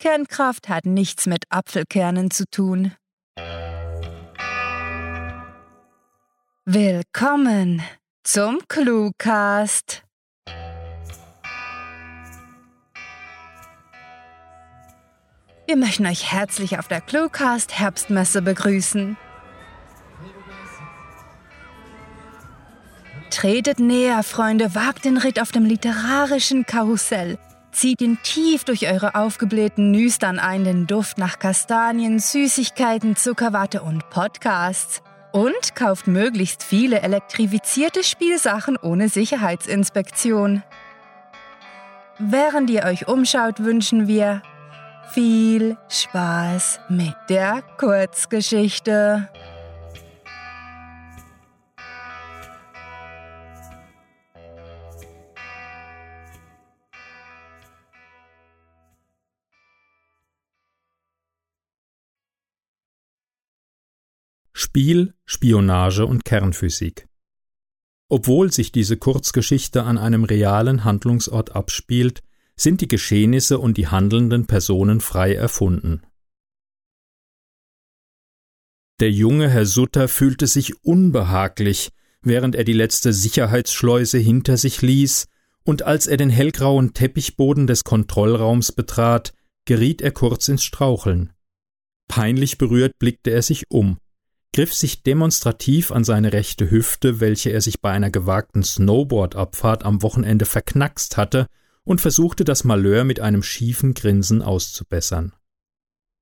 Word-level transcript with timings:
Kernkraft 0.00 0.70
hat 0.70 0.86
nichts 0.86 1.26
mit 1.26 1.44
Apfelkernen 1.50 2.30
zu 2.30 2.46
tun. 2.50 2.94
Willkommen 6.64 7.82
zum 8.24 8.60
Cluecast. 8.66 10.02
Wir 15.66 15.76
möchten 15.76 16.06
euch 16.06 16.32
herzlich 16.32 16.78
auf 16.78 16.88
der 16.88 17.02
Cluecast 17.02 17.78
Herbstmesse 17.78 18.40
begrüßen. 18.40 19.18
Tretet 23.28 23.78
näher, 23.78 24.22
Freunde, 24.22 24.74
wagt 24.74 25.04
den 25.04 25.18
Ritt 25.18 25.38
auf 25.38 25.52
dem 25.52 25.66
literarischen 25.66 26.64
Karussell. 26.64 27.38
Zieht 27.72 28.00
ihn 28.00 28.18
tief 28.22 28.64
durch 28.64 28.90
eure 28.90 29.14
aufgeblähten 29.14 29.90
Nüstern 29.90 30.38
ein, 30.38 30.64
den 30.64 30.86
Duft 30.86 31.18
nach 31.18 31.38
Kastanien, 31.38 32.18
Süßigkeiten, 32.18 33.16
Zuckerwatte 33.16 33.82
und 33.82 34.10
Podcasts. 34.10 35.02
Und 35.32 35.76
kauft 35.76 36.08
möglichst 36.08 36.64
viele 36.64 37.02
elektrifizierte 37.02 38.02
Spielsachen 38.02 38.76
ohne 38.76 39.08
Sicherheitsinspektion. 39.08 40.64
Während 42.18 42.68
ihr 42.70 42.84
euch 42.84 43.06
umschaut, 43.06 43.60
wünschen 43.60 44.08
wir 44.08 44.42
viel 45.12 45.76
Spaß 45.88 46.80
mit 46.88 47.14
der 47.28 47.62
Kurzgeschichte. 47.78 49.28
Spiel, 64.70 65.14
Spionage 65.24 66.06
und 66.06 66.24
Kernphysik. 66.24 67.08
Obwohl 68.08 68.52
sich 68.52 68.70
diese 68.70 68.96
Kurzgeschichte 68.96 69.82
an 69.82 69.98
einem 69.98 70.22
realen 70.22 70.84
Handlungsort 70.84 71.56
abspielt, 71.56 72.22
sind 72.54 72.80
die 72.80 72.86
Geschehnisse 72.86 73.58
und 73.58 73.78
die 73.78 73.88
handelnden 73.88 74.46
Personen 74.46 75.00
frei 75.00 75.34
erfunden. 75.34 76.02
Der 79.00 79.10
junge 79.10 79.50
Herr 79.50 79.66
Sutter 79.66 80.06
fühlte 80.06 80.46
sich 80.46 80.84
unbehaglich, 80.84 81.90
während 82.22 82.54
er 82.54 82.62
die 82.62 82.72
letzte 82.72 83.12
Sicherheitsschleuse 83.12 84.18
hinter 84.18 84.56
sich 84.56 84.82
ließ, 84.82 85.26
und 85.64 85.82
als 85.82 86.06
er 86.06 86.16
den 86.16 86.30
hellgrauen 86.30 86.94
Teppichboden 86.94 87.66
des 87.66 87.82
Kontrollraums 87.82 88.70
betrat, 88.70 89.32
geriet 89.64 90.00
er 90.00 90.12
kurz 90.12 90.46
ins 90.46 90.62
Straucheln. 90.62 91.32
Peinlich 92.06 92.56
berührt 92.56 92.92
blickte 93.00 93.32
er 93.32 93.42
sich 93.42 93.64
um, 93.68 93.98
griff 94.52 94.74
sich 94.74 95.02
demonstrativ 95.02 95.92
an 95.92 96.04
seine 96.04 96.32
rechte 96.32 96.70
Hüfte, 96.70 97.20
welche 97.20 97.50
er 97.50 97.60
sich 97.60 97.80
bei 97.80 97.90
einer 97.90 98.10
gewagten 98.10 98.62
Snowboard-Abfahrt 98.62 99.84
am 99.84 100.02
Wochenende 100.02 100.44
verknackst 100.44 101.16
hatte, 101.16 101.46
und 101.84 102.00
versuchte 102.00 102.44
das 102.44 102.64
Malheur 102.64 103.04
mit 103.04 103.20
einem 103.20 103.42
schiefen 103.42 103.94
Grinsen 103.94 104.42
auszubessern. 104.42 105.32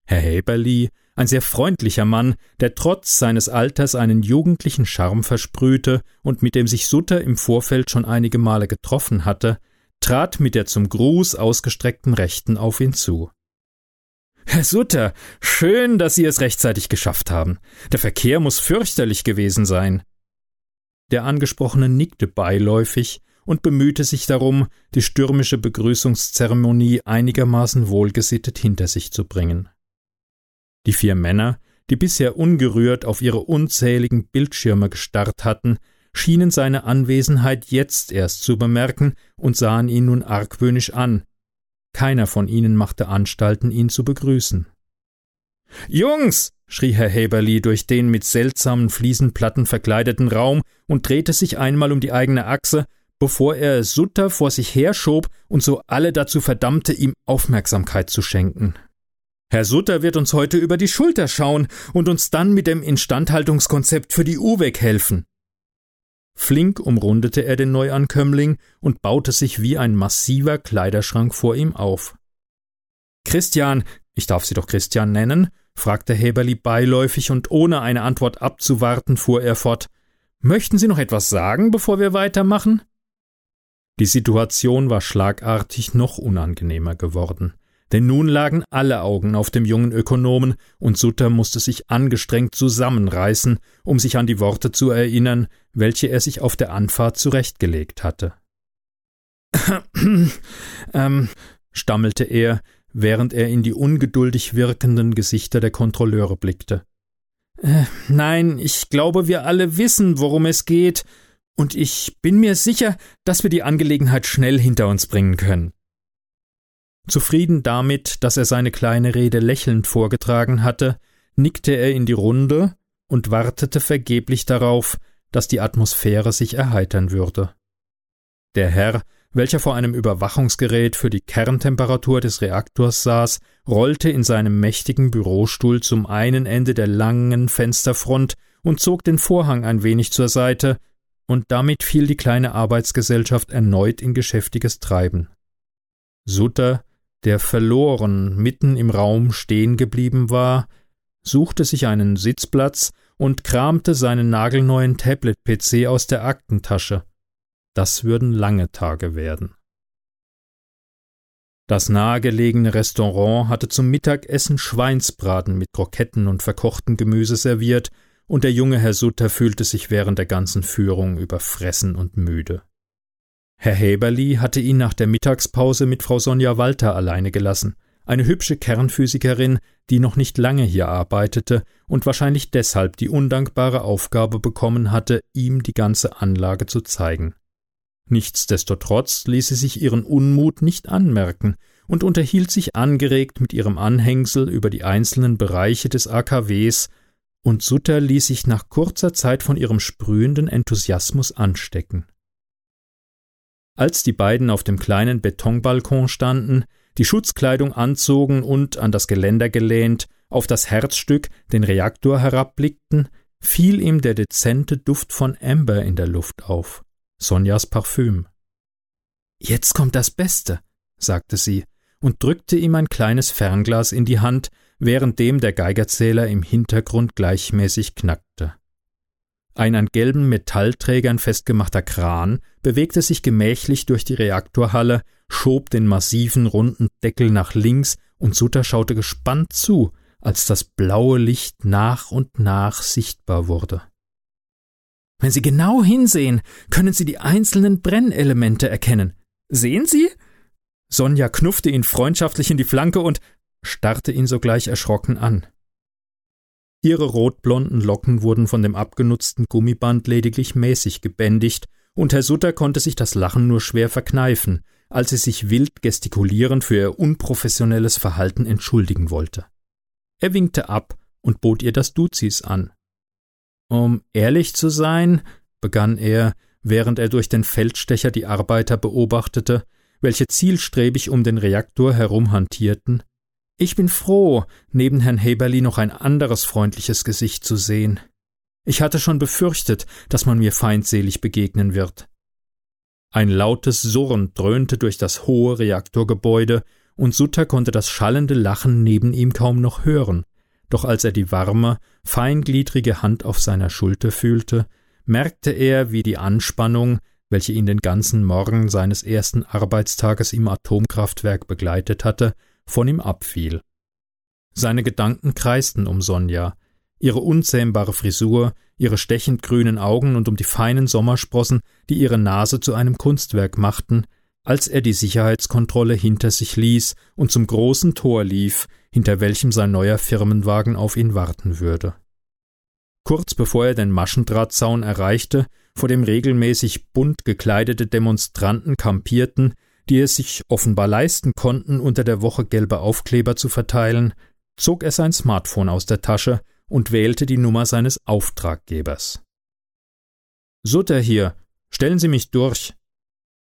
Herr 0.07 0.21
Häberli, 0.21 0.89
ein 1.15 1.27
sehr 1.27 1.43
freundlicher 1.43 2.05
Mann, 2.05 2.37
der 2.61 2.75
trotz 2.75 3.19
seines 3.19 3.49
Alters 3.49 3.95
einen 3.95 4.23
jugendlichen 4.23 4.87
Charme 4.87 5.25
versprühte 5.25 6.03
und 6.23 6.43
mit 6.43 6.55
dem 6.55 6.69
sich 6.69 6.87
Sutter 6.87 7.21
im 7.21 7.37
Vorfeld 7.37 7.91
schon 7.91 8.05
einige 8.05 8.39
Male 8.39 8.69
getroffen 8.69 9.25
hatte, 9.25 9.59
trat 10.01 10.39
mit 10.39 10.55
der 10.55 10.67
zum 10.67 10.89
Gruß 10.89 11.35
ausgestreckten 11.35 12.15
Rechten 12.15 12.57
auf 12.57 12.81
ihn 12.81 12.93
zu. 12.93 13.31
Herr 14.51 14.65
Sutter, 14.65 15.13
schön, 15.41 15.99
dass 15.99 16.15
Sie 16.15 16.25
es 16.25 16.41
rechtzeitig 16.41 16.89
geschafft 16.89 17.31
haben. 17.31 17.59
Der 17.93 17.99
Verkehr 17.99 18.41
muss 18.41 18.59
fürchterlich 18.59 19.23
gewesen 19.23 19.67
sein. 19.67 20.03
Der 21.11 21.25
Angesprochene 21.25 21.89
nickte 21.89 22.27
beiläufig, 22.27 23.21
und 23.49 23.63
bemühte 23.63 24.05
sich 24.05 24.27
darum, 24.27 24.67
die 24.95 25.01
stürmische 25.01 25.57
Begrüßungszeremonie 25.57 27.01
einigermaßen 27.07 27.89
wohlgesittet 27.89 28.59
hinter 28.59 28.87
sich 28.89 29.11
zu 29.11 29.25
bringen. 29.25 29.71
Die 30.85 30.93
vier 30.93 31.15
Männer, 31.15 31.59
die 31.89 31.97
bisher 31.97 32.37
ungerührt 32.37 33.07
auf 33.07 33.23
ihre 33.23 33.41
unzähligen 33.41 34.29
Bildschirme 34.29 34.91
gestarrt 34.91 35.47
hatten, 35.47 35.79
schienen 36.13 36.51
seine 36.51 36.85
Anwesenheit 36.85 37.71
jetzt 37.71 38.13
erst 38.13 38.43
zu 38.43 38.59
bemerken 38.59 39.15
und 39.37 39.57
sahen 39.57 39.89
ihn 39.89 40.05
nun 40.05 40.23
argwöhnisch 40.23 40.93
an. 40.93 41.25
Keiner 41.99 42.29
von 42.29 42.47
ihnen 42.47 42.77
machte 42.77 43.09
Anstalten, 43.09 43.73
ihn 43.73 43.89
zu 43.89 44.05
begrüßen. 44.05 44.69
Jungs! 45.89 46.53
schrie 46.69 46.93
Herr 46.93 47.11
Haberly 47.11 47.61
durch 47.61 47.89
den 47.89 48.09
mit 48.09 48.23
seltsamen 48.23 48.89
Fliesenplatten 48.89 49.67
verkleideten 49.67 50.29
Raum 50.29 50.63
und 50.87 51.09
drehte 51.09 51.33
sich 51.33 51.59
einmal 51.59 51.91
um 51.91 51.99
die 51.99 52.13
eigene 52.13 52.47
Achse, 52.47 52.85
bevor 53.19 53.57
er 53.57 53.83
Sutter 53.83 54.31
vor 54.31 54.53
sich 54.53 54.73
herschob 54.77 55.27
und 55.49 55.65
so 55.65 55.83
alle 55.89 56.13
dazu 56.13 56.41
verdammte, 56.41 56.93
ihm 56.93 57.15
Aufmerksamkeit 57.27 58.11
zu 58.11 58.23
schenken. 58.23 58.75
Herr 59.51 59.65
Sutter 59.65 60.01
wird 60.01 60.17
uns 60.17 60.33
heute 60.33 60.57
über 60.57 60.77
die 60.77 60.87
Schulter 60.87 61.27
schauen 61.27 61.67
und 61.95 62.09
uns 62.09 62.31
dann 62.31 62.53
mit 62.53 62.69
dem 62.69 62.85
Instandhaltungskonzept 62.85 64.13
für 64.13 64.23
die 64.23 64.39
UWEG 64.39 64.81
helfen. 64.81 65.25
Flink 66.41 66.79
umrundete 66.79 67.45
er 67.45 67.57
den 67.57 67.73
Neuankömmling 67.73 68.59
und 68.81 69.03
baute 69.03 69.33
sich 69.33 69.61
wie 69.61 69.77
ein 69.77 69.97
massiver 69.97 70.57
Kleiderschrank 70.57 71.35
vor 71.35 71.57
ihm 71.57 71.75
auf. 71.75 72.17
Christian, 73.25 73.83
ich 74.15 74.27
darf 74.27 74.45
Sie 74.45 74.55
doch 74.55 74.69
Christian 74.69 75.11
nennen, 75.11 75.49
fragte 75.75 76.15
Heberli 76.15 76.55
beiläufig 76.55 77.33
und 77.33 77.51
ohne 77.51 77.81
eine 77.81 78.03
Antwort 78.03 78.41
abzuwarten, 78.41 79.17
fuhr 79.17 79.43
er 79.43 79.57
fort. 79.57 79.89
Möchten 80.39 80.79
Sie 80.79 80.87
noch 80.87 80.99
etwas 80.99 81.29
sagen, 81.29 81.73
bevor 81.73 81.99
wir 81.99 82.13
weitermachen? 82.13 82.83
Die 83.99 84.07
Situation 84.07 84.91
war 84.91 85.01
schlagartig 85.01 85.93
noch 85.93 86.19
unangenehmer 86.19 86.95
geworden, 86.95 87.55
denn 87.93 88.07
nun 88.07 88.29
lagen 88.29 88.65
alle 88.71 89.03
Augen 89.03 89.35
auf 89.35 89.51
dem 89.51 89.65
jungen 89.65 89.93
Ökonomen, 89.93 90.55
und 90.79 90.99
Sutter 90.99 91.31
musste 91.31 91.61
sich 91.61 91.91
angestrengt 91.91 92.55
zusammenreißen, 92.55 93.59
um 93.85 93.99
sich 93.99 94.17
an 94.17 94.27
die 94.27 94.41
Worte 94.41 94.73
zu 94.73 94.91
erinnern, 94.91 95.49
welche 95.73 96.09
er 96.09 96.21
sich 96.21 96.41
auf 96.41 96.57
der 96.57 96.73
Anfahrt 96.73 97.17
zurechtgelegt 97.17 98.05
hatte. 98.05 98.35
ähm, 100.93 101.29
stammelte 101.73 102.25
er, 102.25 102.61
während 102.93 103.33
er 103.33 103.49
in 103.49 103.63
die 103.63 103.73
ungeduldig 103.73 104.55
wirkenden 104.55 105.15
Gesichter 105.15 105.61
der 105.61 105.71
Kontrolleure 105.71 106.37
blickte. 106.37 106.85
Äh, 107.63 107.85
nein, 108.09 108.59
ich 108.59 108.89
glaube, 108.89 109.29
wir 109.29 109.45
alle 109.45 109.77
wissen, 109.79 110.19
worum 110.19 110.47
es 110.47 110.65
geht, 110.65 111.05
und 111.57 111.75
ich 111.75 112.17
bin 112.23 112.39
mir 112.39 112.55
sicher, 112.55 112.97
dass 113.25 113.43
wir 113.43 113.51
die 113.51 113.65
Angelegenheit 113.65 114.27
schnell 114.27 114.61
hinter 114.61 114.87
uns 114.87 115.07
bringen 115.07 115.37
können. 115.37 115.73
Zufrieden 117.09 117.63
damit, 117.63 118.23
dass 118.25 118.37
er 118.37 118.45
seine 118.45 118.71
kleine 118.71 119.15
Rede 119.15 119.39
lächelnd 119.39 119.87
vorgetragen 119.87 120.63
hatte, 120.63 120.99
nickte 121.37 121.73
er 121.73 121.93
in 121.93 122.07
die 122.07 122.13
Runde 122.13 122.75
und 123.09 123.31
wartete 123.31 123.81
vergeblich 123.81 124.47
darauf, 124.47 124.99
dass 125.31 125.49
die 125.49 125.61
Atmosphäre 125.61 126.33
sich 126.33 126.55
erheitern 126.55 127.11
würde. 127.11 127.55
Der 128.55 128.69
Herr, 128.69 129.03
welcher 129.33 129.61
vor 129.61 129.75
einem 129.75 129.95
Überwachungsgerät 129.95 130.97
für 130.97 131.11
die 131.11 131.21
Kerntemperatur 131.21 132.21
des 132.21 132.41
Reaktors 132.41 133.03
saß, 133.03 133.41
rollte 133.67 134.09
in 134.11 134.25
seinem 134.25 134.59
mächtigen 134.59 135.11
Bürostuhl 135.11 135.83
zum 135.83 136.07
einen 136.07 136.47
Ende 136.47 136.75
der 136.75 136.87
langen 136.87 137.49
Fensterfront 137.49 138.35
und 138.63 138.81
zog 138.81 139.05
den 139.05 139.19
Vorhang 139.19 139.65
ein 139.65 139.83
wenig 139.83 140.13
zur 140.13 140.29
Seite, 140.29 140.79
und 141.27 141.45
damit 141.49 141.83
fiel 141.83 142.07
die 142.07 142.17
kleine 142.17 142.55
Arbeitsgesellschaft 142.55 143.51
erneut 143.51 144.01
in 144.01 144.15
geschäftiges 144.15 144.79
Treiben. 144.79 145.29
Sutter, 146.25 146.83
der 147.25 147.39
verloren 147.39 148.37
mitten 148.37 148.77
im 148.77 148.91
Raum 148.91 149.33
stehen 149.33 149.77
geblieben 149.77 150.31
war, 150.31 150.69
suchte 151.23 151.65
sich 151.65 151.87
einen 151.87 152.17
Sitzplatz 152.17 152.93
und 153.17 153.45
kramte 153.45 153.95
seinen 153.95 154.31
nagelneuen 154.31 154.97
Tablet-PC 154.97 155.87
aus 155.87 156.07
der 156.07 156.25
Aktentasche. 156.25 157.05
Das 157.75 158.05
würden 158.05 158.33
lange 158.33 158.71
Tage 158.71 159.15
werden. 159.15 159.55
Das 161.69 161.91
nahegelegene 161.91 162.73
Restaurant 162.73 163.49
hatte 163.49 163.69
zum 163.69 163.91
Mittagessen 163.91 164.57
Schweinsbraten 164.57 165.59
mit 165.59 165.73
Kroketten 165.73 166.27
und 166.27 166.43
verkochtem 166.43 166.97
Gemüse 166.97 167.37
serviert 167.37 167.91
und 168.27 168.45
der 168.45 168.53
junge 168.53 168.79
Herr 168.79 168.95
Sutter 168.95 169.29
fühlte 169.29 169.65
sich 169.65 169.91
während 169.91 170.19
der 170.19 170.27
ganzen 170.27 170.63
Führung 170.63 171.19
überfressen 171.19 171.95
und 171.95 172.17
müde. 172.17 172.63
Herr 173.61 173.75
Häberli 173.75 174.37
hatte 174.37 174.61
ihn 174.61 174.77
nach 174.77 174.95
der 174.95 175.09
Mittagspause 175.09 175.85
mit 175.85 176.05
Frau 176.05 176.21
Sonja 176.21 176.59
Walter 176.59 176.95
alleine 176.95 177.33
gelassen, 177.33 177.75
eine 178.05 178.25
hübsche 178.25 178.57
Kernphysikerin, 178.57 179.59
die 179.91 179.99
noch 179.99 180.15
nicht 180.15 180.39
lange 180.39 180.63
hier 180.63 180.87
arbeitete 180.87 181.65
und 181.89 182.07
wahrscheinlich 182.07 182.53
deshalb 182.53 182.97
die 182.97 183.09
undankbare 183.09 183.83
Aufgabe 183.83 184.39
bekommen 184.39 184.93
hatte, 184.93 185.21
ihm 185.35 185.65
die 185.65 185.75
ganze 185.75 186.23
Anlage 186.23 186.67
zu 186.67 186.83
zeigen. 186.83 187.35
Nichtsdestotrotz 188.09 189.27
ließ 189.27 189.49
sie 189.49 189.57
sich 189.57 189.83
ihren 189.83 190.05
Unmut 190.05 190.63
nicht 190.63 190.89
anmerken 190.89 191.57
und 191.89 192.05
unterhielt 192.05 192.53
sich 192.53 192.77
angeregt 192.77 193.41
mit 193.41 193.53
ihrem 193.53 193.77
Anhängsel 193.77 194.49
über 194.49 194.71
die 194.71 194.85
einzelnen 194.85 195.37
Bereiche 195.37 195.89
des 195.89 196.07
AKWs, 196.07 196.89
und 197.43 197.63
Sutter 197.63 198.01
ließ 198.01 198.29
sich 198.29 198.47
nach 198.47 198.69
kurzer 198.69 199.13
Zeit 199.13 199.43
von 199.43 199.57
ihrem 199.57 199.81
sprühenden 199.81 200.49
Enthusiasmus 200.49 201.33
anstecken. 201.33 202.07
Als 203.79 204.03
die 204.03 204.13
beiden 204.13 204.51
auf 204.51 204.65
dem 204.65 204.77
kleinen 204.77 205.21
Betonbalkon 205.21 206.09
standen, 206.09 206.65
die 206.99 207.05
Schutzkleidung 207.05 207.73
anzogen 207.73 208.43
und, 208.43 208.77
an 208.77 208.91
das 208.91 209.07
Geländer 209.07 209.51
gelehnt, 209.51 210.09
auf 210.29 210.49
das 210.49 210.69
Herzstück, 210.69 211.29
den 211.53 211.63
Reaktor 211.63 212.19
herabblickten, 212.19 213.09
fiel 213.39 213.81
ihm 213.81 214.01
der 214.01 214.15
dezente 214.15 214.79
Duft 214.79 215.13
von 215.13 215.39
Amber 215.41 215.85
in 215.85 215.95
der 215.95 216.09
Luft 216.09 216.43
auf, 216.43 216.85
Sonjas 217.23 217.67
Parfüm. 217.67 218.27
Jetzt 219.39 219.75
kommt 219.75 219.95
das 219.95 220.11
Beste, 220.11 220.59
sagte 220.99 221.37
sie 221.37 221.63
und 222.01 222.21
drückte 222.21 222.57
ihm 222.57 222.75
ein 222.75 222.89
kleines 222.89 223.31
Fernglas 223.31 223.93
in 223.93 224.05
die 224.05 224.19
Hand, 224.19 224.49
währenddem 224.81 225.39
der 225.39 225.53
Geigerzähler 225.53 226.27
im 226.27 226.43
Hintergrund 226.43 227.15
gleichmäßig 227.15 227.95
knackte. 227.95 228.58
Ein 229.59 229.75
an 229.75 229.89
gelben 229.91 230.29
Metallträgern 230.29 231.19
festgemachter 231.19 231.83
Kran 231.83 232.39
bewegte 232.63 233.03
sich 233.03 233.23
gemächlich 233.23 233.87
durch 233.87 234.05
die 234.05 234.15
Reaktorhalle, 234.15 235.03
schob 235.29 235.71
den 235.71 235.89
massiven 235.89 236.47
runden 236.47 236.87
Deckel 237.03 237.31
nach 237.31 237.55
links, 237.55 237.97
und 238.19 238.37
Sutter 238.37 238.63
schaute 238.63 238.95
gespannt 238.95 239.53
zu, 239.53 239.93
als 240.21 240.47
das 240.47 240.63
blaue 240.63 241.19
Licht 241.19 241.65
nach 241.65 242.13
und 242.13 242.39
nach 242.39 242.83
sichtbar 242.83 243.49
wurde. 243.49 243.83
Wenn 245.21 245.33
Sie 245.33 245.43
genau 245.43 245.83
hinsehen, 245.83 246.41
können 246.71 246.93
Sie 246.93 247.05
die 247.05 247.19
einzelnen 247.19 247.81
Brennelemente 247.81 248.69
erkennen. 248.69 249.15
Sehen 249.49 249.87
Sie? 249.87 250.09
Sonja 250.89 251.29
knuffte 251.29 251.69
ihn 251.69 251.83
freundschaftlich 251.83 252.53
in 252.53 252.59
die 252.59 252.65
Flanke 252.65 253.01
und 253.01 253.19
starrte 253.65 254.13
ihn 254.13 254.29
sogleich 254.29 254.69
erschrocken 254.69 255.19
an. 255.19 255.47
Ihre 256.83 257.05
rotblonden 257.05 257.81
Locken 257.81 258.23
wurden 258.23 258.47
von 258.47 258.63
dem 258.63 258.77
abgenutzten 258.77 259.47
Gummiband 259.49 260.07
lediglich 260.07 260.55
mäßig 260.55 261.01
gebändigt, 261.01 261.67
und 261.95 262.13
Herr 262.13 262.23
Sutter 262.23 262.53
konnte 262.53 262.79
sich 262.79 262.95
das 262.95 263.17
Lachen 263.17 263.49
nur 263.49 263.61
schwer 263.61 263.89
verkneifen, 263.89 264.63
als 264.89 265.11
sie 265.11 265.17
sich 265.17 265.51
wild 265.51 265.83
gestikulierend 265.83 266.63
für 266.63 266.77
ihr 266.77 266.99
unprofessionelles 266.99 267.99
Verhalten 267.99 268.47
entschuldigen 268.47 269.11
wollte. 269.11 269.47
Er 270.21 270.33
winkte 270.35 270.69
ab 270.69 270.97
und 271.21 271.41
bot 271.41 271.63
ihr 271.63 271.73
das 271.73 271.95
Duzis 271.95 272.43
an. 272.43 272.71
Um 273.69 274.03
ehrlich 274.13 274.55
zu 274.55 274.69
sein, 274.69 275.23
begann 275.61 275.99
er, 275.99 276.35
während 276.63 276.99
er 276.99 277.09
durch 277.09 277.29
den 277.29 277.45
Feldstecher 277.45 278.11
die 278.11 278.27
Arbeiter 278.27 278.77
beobachtete, 278.77 279.65
welche 280.01 280.27
zielstrebig 280.27 281.11
um 281.11 281.25
den 281.25 281.39
Reaktor 281.39 281.93
herumhantierten. 281.93 283.03
Ich 283.61 283.75
bin 283.75 283.89
froh, 283.89 284.45
neben 284.71 285.01
Herrn 285.01 285.19
Heberli 285.19 285.61
noch 285.61 285.79
ein 285.79 285.91
anderes 285.91 286.45
freundliches 286.45 287.03
Gesicht 287.03 287.45
zu 287.45 287.57
sehen. 287.57 287.99
Ich 288.65 288.83
hatte 288.83 289.01
schon 289.01 289.19
befürchtet, 289.19 289.87
dass 290.09 290.27
man 290.27 290.39
mir 290.39 290.53
feindselig 290.53 291.21
begegnen 291.21 291.75
wird. 291.75 292.09
Ein 293.11 293.29
lautes 293.29 293.83
Surren 293.83 294.33
dröhnte 294.35 294.79
durch 294.79 294.97
das 294.97 295.27
hohe 295.27 295.59
Reaktorgebäude, 295.59 296.63
und 296.95 297.15
Sutter 297.15 297.47
konnte 297.47 297.73
das 297.73 297.89
schallende 297.89 298.35
Lachen 298.35 298.85
neben 298.85 299.13
ihm 299.13 299.33
kaum 299.33 299.61
noch 299.61 299.85
hören, 299.85 300.25
doch 300.71 300.85
als 300.85 301.03
er 301.05 301.13
die 301.13 301.33
warme, 301.33 301.79
feingliedrige 302.05 303.03
Hand 303.03 303.25
auf 303.25 303.41
seiner 303.41 303.71
Schulter 303.71 304.13
fühlte, 304.13 304.67
merkte 305.05 305.51
er, 305.51 305.91
wie 305.91 306.03
die 306.03 306.19
Anspannung, 306.19 306.99
welche 307.31 307.53
ihn 307.53 307.67
den 307.67 307.79
ganzen 307.79 308.25
Morgen 308.25 308.69
seines 308.69 309.03
ersten 309.03 309.43
Arbeitstages 309.45 310.33
im 310.33 310.47
Atomkraftwerk 310.47 311.47
begleitet 311.47 312.05
hatte, 312.05 312.35
von 312.69 312.89
ihm 312.89 313.01
abfiel. 313.01 313.61
Seine 314.55 314.83
Gedanken 314.83 315.35
kreisten 315.35 315.87
um 315.87 316.03
Sonja, 316.03 316.55
ihre 316.99 317.21
unzähmbare 317.21 317.93
Frisur, 317.93 318.55
ihre 318.77 318.99
stechend 318.99 319.43
grünen 319.43 319.79
Augen 319.79 320.17
und 320.17 320.29
um 320.29 320.37
die 320.37 320.45
feinen 320.45 320.87
Sommersprossen, 320.87 321.61
die 321.89 321.99
ihre 321.99 322.19
Nase 322.19 322.61
zu 322.61 322.75
einem 322.75 322.99
Kunstwerk 322.99 323.59
machten, 323.59 324.05
als 324.45 324.69
er 324.69 324.81
die 324.81 324.93
Sicherheitskontrolle 324.93 325.95
hinter 325.95 326.31
sich 326.31 326.57
ließ 326.57 326.95
und 327.17 327.31
zum 327.31 327.47
großen 327.47 327.95
Tor 327.95 328.25
lief, 328.25 328.67
hinter 328.91 329.21
welchem 329.21 329.53
sein 329.53 329.71
neuer 329.71 329.99
Firmenwagen 329.99 330.77
auf 330.77 330.97
ihn 330.97 331.15
warten 331.15 331.61
würde. 331.61 331.95
Kurz 333.05 333.35
bevor 333.35 333.67
er 333.67 333.75
den 333.75 333.91
Maschendrahtzaun 333.91 334.83
erreichte, 334.83 335.47
vor 335.75 335.89
dem 335.89 336.03
regelmäßig 336.03 336.89
bunt 336.93 337.25
gekleidete 337.25 337.87
Demonstranten 337.87 338.77
kampierten, 338.77 339.55
die 339.89 340.01
es 340.01 340.17
sich 340.17 340.43
offenbar 340.49 340.87
leisten 340.87 341.33
konnten, 341.35 341.81
unter 341.81 342.05
der 342.05 342.23
Woche 342.23 342.45
gelbe 342.45 342.81
Aufkleber 342.81 343.37
zu 343.37 343.49
verteilen, 343.49 344.15
zog 344.57 344.83
er 344.83 344.93
sein 344.93 345.13
Smartphone 345.13 345.69
aus 345.69 345.87
der 345.87 346.01
Tasche 346.01 346.41
und 346.69 346.93
wählte 346.93 347.27
die 347.27 347.39
Nummer 347.39 347.67
seines 347.67 347.99
Auftraggebers. 348.07 349.23
Sutter 350.65 351.01
hier, 351.01 351.37
stellen 351.71 351.99
Sie 351.99 352.09
mich 352.09 352.31
durch. 352.31 352.75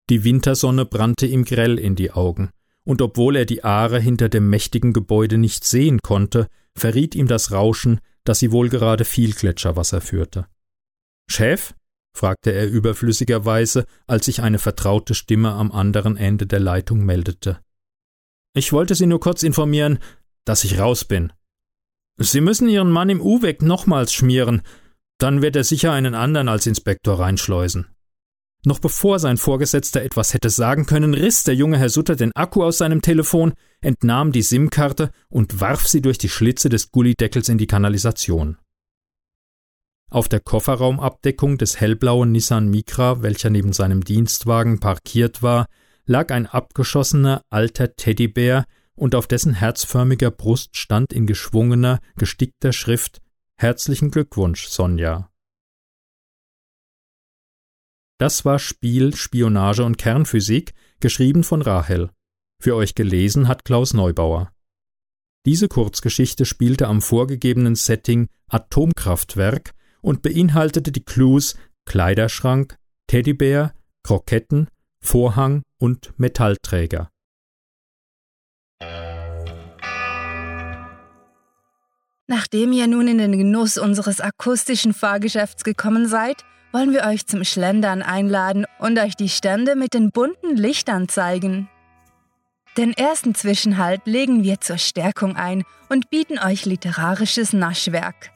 Die 0.10 0.24
Wintersonne 0.24 0.86
brannte 0.86 1.26
ihm 1.26 1.44
grell 1.44 1.78
in 1.78 1.96
die 1.96 2.12
Augen, 2.12 2.50
und 2.84 3.02
obwohl 3.02 3.36
er 3.36 3.46
die 3.46 3.64
Aare 3.64 4.00
hinter 4.00 4.30
dem 4.30 4.50
mächtigen 4.50 4.94
Gebäude 4.94 5.38
nicht 5.38 5.64
sehen 5.64 6.00
konnte, 6.02 6.48
verriet 6.76 7.16
ihm 7.16 7.28
das 7.28 7.52
Rauschen, 7.52 8.00
dass 8.24 8.40
sie 8.40 8.52
wohl 8.52 8.70
gerade 8.70 9.06
viel 9.06 9.34
Gletscherwasser 9.34 10.02
führte. 10.02 10.48
Chef? 11.28 11.74
Fragte 12.14 12.52
er 12.52 12.68
überflüssigerweise, 12.68 13.86
als 14.08 14.26
sich 14.26 14.42
eine 14.42 14.60
vertraute 14.60 15.14
Stimme 15.14 15.52
am 15.52 15.72
anderen 15.72 16.18
Ende 16.18 16.46
der 16.48 16.60
Leitung 16.60 17.06
meldete. 17.06 17.60
Ich 18.54 18.74
wollte 18.74 18.96
Sie 18.96 19.06
nur 19.06 19.20
kurz 19.20 19.44
informieren, 19.44 20.00
dass 20.46 20.64
ich 20.64 20.80
raus 20.80 21.06
bin. 21.06 21.32
Sie 22.18 22.42
müssen 22.42 22.68
Ihren 22.68 22.92
Mann 22.92 23.10
im 23.10 23.22
Uweck 23.22 23.62
nochmals 23.62 24.14
schmieren, 24.14 24.62
dann 25.20 25.42
wird 25.42 25.56
er 25.56 25.64
sicher 25.64 25.92
einen 25.92 26.16
anderen 26.16 26.50
als 26.50 26.66
Inspektor 26.66 27.20
reinschleusen. 27.20 27.88
Noch 28.66 28.80
bevor 28.80 29.20
sein 29.20 29.38
Vorgesetzter 29.38 30.02
etwas 30.02 30.34
hätte 30.34 30.50
sagen 30.50 30.86
können, 30.86 31.14
riss 31.14 31.44
der 31.44 31.56
junge 31.56 31.78
Herr 31.78 31.90
Sutter 31.90 32.18
den 32.18 32.36
Akku 32.36 32.64
aus 32.64 32.80
seinem 32.80 33.02
Telefon, 33.02 33.54
entnahm 33.80 34.34
die 34.34 34.42
SIM-Karte 34.42 35.12
und 35.30 35.62
warf 35.62 35.88
sie 35.88 36.02
durch 36.02 36.18
die 36.18 36.28
Schlitze 36.28 36.68
des 36.68 36.92
Gullideckels 36.92 37.48
in 37.48 37.58
die 37.58 37.68
Kanalisation. 37.68 38.58
Auf 40.12 40.28
der 40.28 40.40
Kofferraumabdeckung 40.40 41.60
des 41.60 41.80
hellblauen 41.80 42.32
Nissan 42.32 42.68
Micra, 42.68 43.22
welcher 43.22 43.52
neben 43.52 43.74
seinem 43.74 44.04
Dienstwagen 44.04 44.80
parkiert 44.80 45.44
war, 45.44 45.68
lag 46.06 46.32
ein 46.32 46.48
abgeschossener 46.48 47.44
alter 47.50 47.96
Teddybär, 47.96 48.66
und 48.96 49.16
auf 49.16 49.28
dessen 49.28 49.54
herzförmiger 49.54 50.30
Brust 50.30 50.76
stand 50.76 51.14
in 51.14 51.26
geschwungener, 51.26 52.00
gestickter 52.18 52.74
Schrift 52.74 53.22
Herzlichen 53.56 54.12
Glückwunsch, 54.12 54.68
Sonja. 54.68 55.32
Das 58.18 58.44
war 58.44 58.60
Spiel, 58.60 59.16
Spionage 59.16 59.86
und 59.86 59.98
Kernphysik, 59.98 60.74
geschrieben 61.00 61.44
von 61.46 61.62
Rahel. 61.62 62.10
Für 62.62 62.76
euch 62.76 62.96
gelesen 62.96 63.48
hat 63.48 63.64
Klaus 63.64 63.94
Neubauer. 63.94 64.52
Diese 65.46 65.70
Kurzgeschichte 65.70 66.46
spielte 66.46 66.88
am 66.88 67.02
vorgegebenen 67.02 67.76
Setting 67.76 68.28
Atomkraftwerk 68.50 69.74
und 70.02 70.22
beinhaltete 70.22 70.92
die 70.92 71.04
Clues 71.04 71.56
Kleiderschrank, 71.86 72.76
Teddybär, 73.08 73.74
Kroketten, 74.04 74.68
Vorhang 75.02 75.64
und 75.78 76.12
Metallträger. 76.18 77.10
Nachdem 82.28 82.74
ihr 82.74 82.86
nun 82.86 83.08
in 83.08 83.18
den 83.18 83.32
Genuss 83.32 83.80
unseres 83.80 84.22
akustischen 84.22 84.94
Fahrgeschäfts 84.94 85.64
gekommen 85.64 86.08
seid, 86.08 86.46
wollen 86.72 86.94
wir 86.94 87.06
euch 87.06 87.26
zum 87.26 87.44
Schlendern 87.44 88.04
einladen 88.04 88.66
und 88.78 89.00
euch 89.00 89.16
die 89.16 89.30
Stände 89.30 89.76
mit 89.76 89.96
den 89.96 90.12
bunten 90.12 90.56
Lichtern 90.56 91.10
zeigen. 91.10 91.70
Den 92.78 92.94
ersten 92.94 93.34
Zwischenhalt 93.34 94.02
legen 94.06 94.44
wir 94.44 94.62
zur 94.62 94.78
Stärkung 94.78 95.36
ein 95.36 95.64
und 95.90 96.12
bieten 96.12 96.38
euch 96.38 96.66
literarisches 96.66 97.52
Naschwerk. 97.52 98.32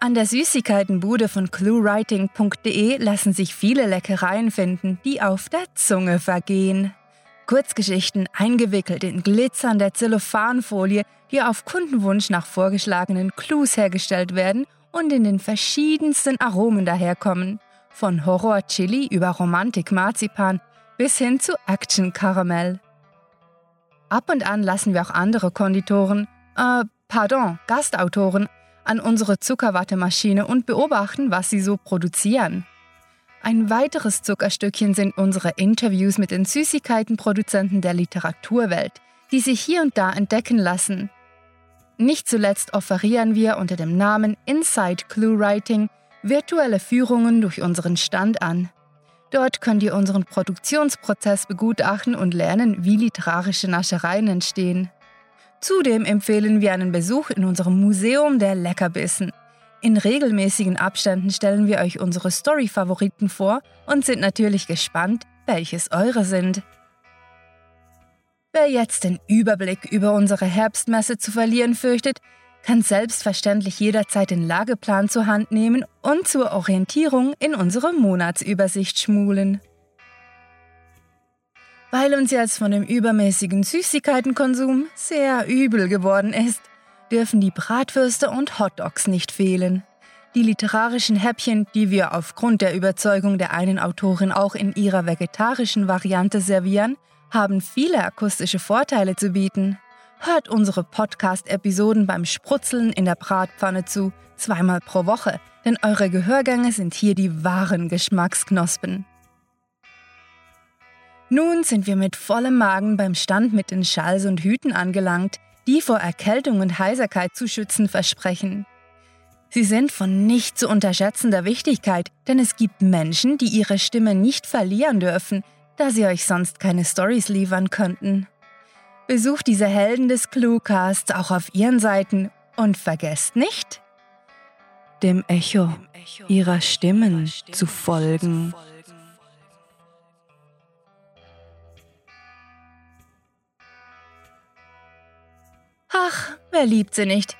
An 0.00 0.14
der 0.14 0.26
Süßigkeitenbude 0.26 1.26
von 1.26 1.50
cluewriting.de 1.50 2.98
lassen 2.98 3.32
sich 3.32 3.52
viele 3.56 3.84
Leckereien 3.86 4.52
finden, 4.52 5.00
die 5.04 5.20
auf 5.20 5.48
der 5.48 5.64
Zunge 5.74 6.20
vergehen. 6.20 6.94
Kurzgeschichten 7.46 8.28
eingewickelt 8.32 9.02
in 9.02 9.24
glitzernde 9.24 9.92
Zellophanfolie, 9.92 11.02
die 11.32 11.42
auf 11.42 11.64
Kundenwunsch 11.64 12.30
nach 12.30 12.46
vorgeschlagenen 12.46 13.32
Clues 13.34 13.76
hergestellt 13.76 14.36
werden 14.36 14.66
und 14.92 15.12
in 15.12 15.24
den 15.24 15.40
verschiedensten 15.40 16.40
Aromen 16.40 16.84
daherkommen. 16.84 17.58
Von 17.90 18.24
Horror-Chili 18.24 19.08
über 19.10 19.30
Romantik-Marzipan 19.30 20.60
bis 20.96 21.18
hin 21.18 21.40
zu 21.40 21.54
Action-Karamell. 21.66 22.78
Ab 24.10 24.30
und 24.30 24.48
an 24.48 24.62
lassen 24.62 24.94
wir 24.94 25.02
auch 25.02 25.10
andere 25.10 25.50
Konditoren, 25.50 26.28
äh, 26.56 26.84
pardon, 27.08 27.58
Gastautoren 27.66 28.48
an 28.88 29.00
unsere 29.00 29.38
Zuckerwattemaschine 29.38 30.46
und 30.46 30.66
beobachten, 30.66 31.30
was 31.30 31.50
sie 31.50 31.60
so 31.60 31.76
produzieren. 31.76 32.64
Ein 33.42 33.70
weiteres 33.70 34.22
Zuckerstückchen 34.22 34.94
sind 34.94 35.16
unsere 35.16 35.50
Interviews 35.56 36.18
mit 36.18 36.30
den 36.30 36.44
Süßigkeitenproduzenten 36.44 37.80
der 37.80 37.94
Literaturwelt, 37.94 38.92
die 39.30 39.40
sich 39.40 39.60
hier 39.60 39.82
und 39.82 39.96
da 39.96 40.12
entdecken 40.12 40.58
lassen. 40.58 41.10
Nicht 41.98 42.28
zuletzt 42.28 42.74
offerieren 42.74 43.34
wir 43.34 43.58
unter 43.58 43.76
dem 43.76 43.96
Namen 43.96 44.36
Inside 44.46 45.04
Clue 45.08 45.38
Writing 45.38 45.88
virtuelle 46.22 46.80
Führungen 46.80 47.40
durch 47.40 47.60
unseren 47.60 47.96
Stand 47.96 48.42
an. 48.42 48.70
Dort 49.30 49.60
könnt 49.60 49.82
ihr 49.82 49.94
unseren 49.94 50.24
Produktionsprozess 50.24 51.46
begutachten 51.46 52.14
und 52.14 52.34
lernen, 52.34 52.84
wie 52.84 52.96
literarische 52.96 53.68
Naschereien 53.68 54.28
entstehen. 54.28 54.90
Zudem 55.60 56.04
empfehlen 56.04 56.60
wir 56.60 56.72
einen 56.72 56.92
Besuch 56.92 57.30
in 57.30 57.44
unserem 57.44 57.80
Museum 57.80 58.38
der 58.38 58.54
Leckerbissen. 58.54 59.32
In 59.80 59.96
regelmäßigen 59.96 60.76
Abständen 60.76 61.30
stellen 61.30 61.66
wir 61.66 61.78
euch 61.78 62.00
unsere 62.00 62.30
Story-Favoriten 62.30 63.28
vor 63.28 63.60
und 63.86 64.04
sind 64.04 64.20
natürlich 64.20 64.66
gespannt, 64.66 65.24
welches 65.46 65.90
eure 65.92 66.24
sind. 66.24 66.62
Wer 68.52 68.68
jetzt 68.68 69.04
den 69.04 69.18
Überblick 69.28 69.84
über 69.90 70.14
unsere 70.14 70.46
Herbstmesse 70.46 71.18
zu 71.18 71.30
verlieren 71.30 71.74
fürchtet, 71.74 72.18
kann 72.62 72.82
selbstverständlich 72.82 73.78
jederzeit 73.78 74.30
den 74.30 74.46
Lageplan 74.46 75.08
zur 75.08 75.26
Hand 75.26 75.52
nehmen 75.52 75.84
und 76.02 76.26
zur 76.26 76.52
Orientierung 76.52 77.34
in 77.38 77.54
unsere 77.54 77.92
Monatsübersicht 77.92 78.98
schmulen. 78.98 79.60
Weil 81.90 82.12
uns 82.14 82.30
jetzt 82.30 82.58
von 82.58 82.70
dem 82.70 82.82
übermäßigen 82.82 83.62
Süßigkeitenkonsum 83.62 84.86
sehr 84.94 85.48
übel 85.48 85.88
geworden 85.88 86.34
ist, 86.34 86.60
dürfen 87.10 87.40
die 87.40 87.50
Bratwürste 87.50 88.28
und 88.28 88.58
Hotdogs 88.58 89.06
nicht 89.06 89.32
fehlen. 89.32 89.82
Die 90.34 90.42
literarischen 90.42 91.16
Häppchen, 91.16 91.66
die 91.72 91.90
wir 91.90 92.14
aufgrund 92.14 92.60
der 92.60 92.74
Überzeugung 92.74 93.38
der 93.38 93.54
einen 93.54 93.78
Autorin 93.78 94.32
auch 94.32 94.54
in 94.54 94.74
ihrer 94.74 95.06
vegetarischen 95.06 95.88
Variante 95.88 96.42
servieren, 96.42 96.96
haben 97.30 97.62
viele 97.62 98.04
akustische 98.04 98.58
Vorteile 98.58 99.16
zu 99.16 99.30
bieten. 99.30 99.78
Hört 100.18 100.50
unsere 100.50 100.84
Podcast-Episoden 100.84 102.06
beim 102.06 102.26
Sprutzeln 102.26 102.92
in 102.92 103.06
der 103.06 103.14
Bratpfanne 103.14 103.86
zu, 103.86 104.12
zweimal 104.36 104.80
pro 104.80 105.06
Woche, 105.06 105.40
denn 105.64 105.78
eure 105.82 106.10
Gehörgänge 106.10 106.72
sind 106.72 106.92
hier 106.92 107.14
die 107.14 107.44
wahren 107.44 107.88
Geschmacksknospen. 107.88 109.06
Nun 111.30 111.62
sind 111.62 111.86
wir 111.86 111.96
mit 111.96 112.16
vollem 112.16 112.56
Magen 112.56 112.96
beim 112.96 113.14
Stand 113.14 113.52
mit 113.52 113.70
den 113.70 113.84
Schals 113.84 114.24
und 114.24 114.40
Hüten 114.40 114.72
angelangt, 114.72 115.36
die 115.66 115.82
vor 115.82 115.98
Erkältung 115.98 116.60
und 116.60 116.78
Heiserkeit 116.78 117.36
zu 117.36 117.46
schützen 117.46 117.88
versprechen. 117.88 118.64
Sie 119.50 119.64
sind 119.64 119.92
von 119.92 120.26
nicht 120.26 120.58
zu 120.58 120.68
unterschätzender 120.68 121.44
Wichtigkeit, 121.44 122.10
denn 122.26 122.38
es 122.38 122.56
gibt 122.56 122.80
Menschen, 122.80 123.38
die 123.38 123.46
ihre 123.46 123.78
Stimme 123.78 124.14
nicht 124.14 124.46
verlieren 124.46 125.00
dürfen, 125.00 125.42
da 125.76 125.90
sie 125.90 126.06
euch 126.06 126.24
sonst 126.24 126.60
keine 126.60 126.84
Stories 126.84 127.28
liefern 127.28 127.70
könnten. 127.70 128.26
Besucht 129.06 129.46
diese 129.46 129.66
Helden 129.66 130.08
des 130.08 130.30
Cluecasts 130.30 131.12
auch 131.12 131.30
auf 131.30 131.54
ihren 131.54 131.78
Seiten 131.78 132.30
und 132.56 132.76
vergesst 132.76 133.36
nicht, 133.36 133.80
dem 135.02 135.24
Echo 135.28 135.74
ihrer 136.28 136.60
Stimmen 136.60 137.30
zu 137.52 137.66
folgen. 137.66 138.54
Ach, 146.06 146.36
wer 146.50 146.66
liebt 146.66 146.94
sie 146.94 147.06
nicht? 147.06 147.36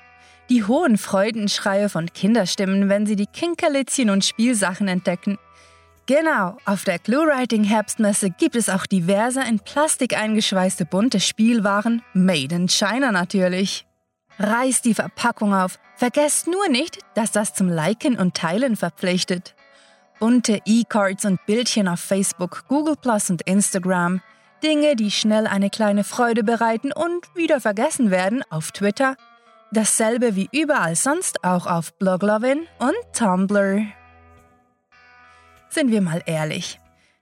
Die 0.49 0.63
hohen 0.63 0.97
Freudenschreie 0.97 1.89
von 1.89 2.11
Kinderstimmen, 2.11 2.89
wenn 2.89 3.05
sie 3.05 3.15
die 3.15 3.27
Kinkerlitzchen 3.27 4.09
und 4.09 4.25
Spielsachen 4.25 4.87
entdecken. 4.87 5.37
Genau, 6.07 6.57
auf 6.65 6.83
der 6.83 6.97
Clue-Writing 6.97 7.63
Herbstmesse 7.63 8.31
gibt 8.31 8.55
es 8.55 8.67
auch 8.67 8.87
diverse 8.87 9.41
in 9.43 9.59
Plastik 9.59 10.17
eingeschweißte 10.17 10.85
bunte 10.85 11.19
Spielwaren, 11.19 12.01
made 12.13 12.55
in 12.55 12.67
China 12.67 13.11
natürlich. 13.11 13.85
Reißt 14.39 14.85
die 14.85 14.95
Verpackung 14.95 15.53
auf, 15.53 15.77
vergesst 15.95 16.47
nur 16.47 16.67
nicht, 16.67 16.99
dass 17.13 17.31
das 17.31 17.53
zum 17.53 17.69
Liken 17.69 18.17
und 18.17 18.35
Teilen 18.35 18.75
verpflichtet. 18.75 19.55
Bunte 20.19 20.61
E-Cards 20.65 21.25
und 21.25 21.45
Bildchen 21.45 21.87
auf 21.87 21.99
Facebook, 21.99 22.65
Google 22.67 22.95
Plus 22.99 23.29
und 23.29 23.43
Instagram. 23.43 24.21
Dinge, 24.63 24.95
die 24.95 25.11
schnell 25.11 25.47
eine 25.47 25.69
kleine 25.69 26.03
Freude 26.03 26.43
bereiten 26.43 26.91
und 26.91 27.35
wieder 27.35 27.59
vergessen 27.61 28.11
werden 28.11 28.43
auf 28.49 28.71
Twitter. 28.71 29.15
Dasselbe 29.71 30.35
wie 30.35 30.49
überall 30.51 30.95
sonst 30.95 31.43
auch 31.43 31.67
auf 31.67 31.93
Bloglovin 31.93 32.67
und 32.79 32.95
Tumblr. 33.13 33.85
Sind 35.69 35.91
wir 35.91 36.01
mal 36.01 36.21
ehrlich. 36.25 36.79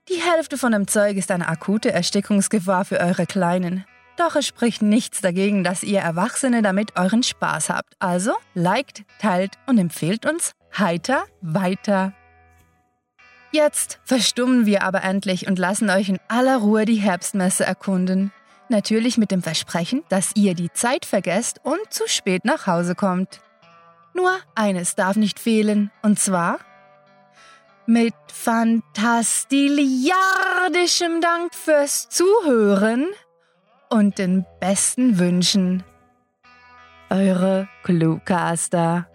Die 0.08 0.22
Hälfte 0.22 0.56
von 0.56 0.72
dem 0.72 0.88
Zeug 0.88 1.16
ist 1.16 1.30
eine 1.30 1.48
akute 1.48 1.92
Erstickungsgefahr 1.92 2.86
für 2.86 2.98
eure 2.98 3.26
Kleinen. 3.26 3.84
Doch 4.16 4.34
es 4.34 4.46
spricht 4.46 4.82
nichts 4.82 5.20
dagegen, 5.20 5.62
dass 5.62 5.82
ihr 5.82 6.00
Erwachsene 6.00 6.62
damit 6.62 6.98
euren 6.98 7.22
Spaß 7.22 7.68
habt. 7.70 7.94
Also 7.98 8.32
liked, 8.54 9.04
teilt 9.20 9.52
und 9.66 9.78
empfehlt 9.78 10.26
uns 10.26 10.52
heiter 10.76 11.24
weiter. 11.40 12.14
Jetzt 13.50 13.98
verstummen 14.04 14.66
wir 14.66 14.82
aber 14.82 15.02
endlich 15.02 15.48
und 15.48 15.58
lassen 15.58 15.88
euch 15.90 16.08
in 16.08 16.20
aller 16.28 16.58
Ruhe 16.58 16.84
die 16.84 16.96
Herbstmesse 16.96 17.64
erkunden. 17.64 18.32
Natürlich 18.68 19.16
mit 19.16 19.30
dem 19.30 19.42
Versprechen, 19.42 20.04
dass 20.10 20.36
ihr 20.36 20.54
die 20.54 20.70
Zeit 20.72 21.06
vergesst 21.06 21.60
und 21.62 21.80
zu 21.90 22.06
spät 22.06 22.44
nach 22.44 22.66
Hause 22.66 22.94
kommt. 22.94 23.40
Nur 24.12 24.30
eines 24.54 24.94
darf 24.94 25.16
nicht 25.16 25.40
fehlen, 25.40 25.90
und 26.02 26.18
zwar 26.18 26.58
mit 27.86 28.12
fantastiliardischem 28.30 31.22
Dank 31.22 31.54
fürs 31.54 32.10
Zuhören 32.10 33.06
und 33.88 34.18
den 34.18 34.44
besten 34.60 35.18
Wünschen. 35.18 35.82
Eure 37.08 37.66
Cluecaster. 37.84 39.08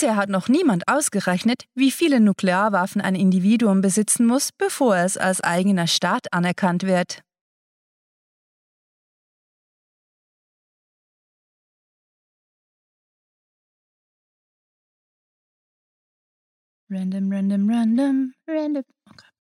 Bisher 0.00 0.16
hat 0.16 0.30
noch 0.30 0.48
niemand 0.48 0.88
ausgerechnet, 0.88 1.64
wie 1.74 1.90
viele 1.90 2.20
Nuklearwaffen 2.20 3.02
ein 3.02 3.14
Individuum 3.14 3.82
besitzen 3.82 4.24
muss, 4.26 4.50
bevor 4.50 4.96
es 4.96 5.18
als 5.18 5.42
eigener 5.42 5.86
Staat 5.86 6.32
anerkannt 6.32 6.84
wird. 6.84 7.20
Random, 16.90 17.30
random, 17.30 17.68
random, 17.68 18.32
random. 18.48 18.84
Okay. 19.10 19.26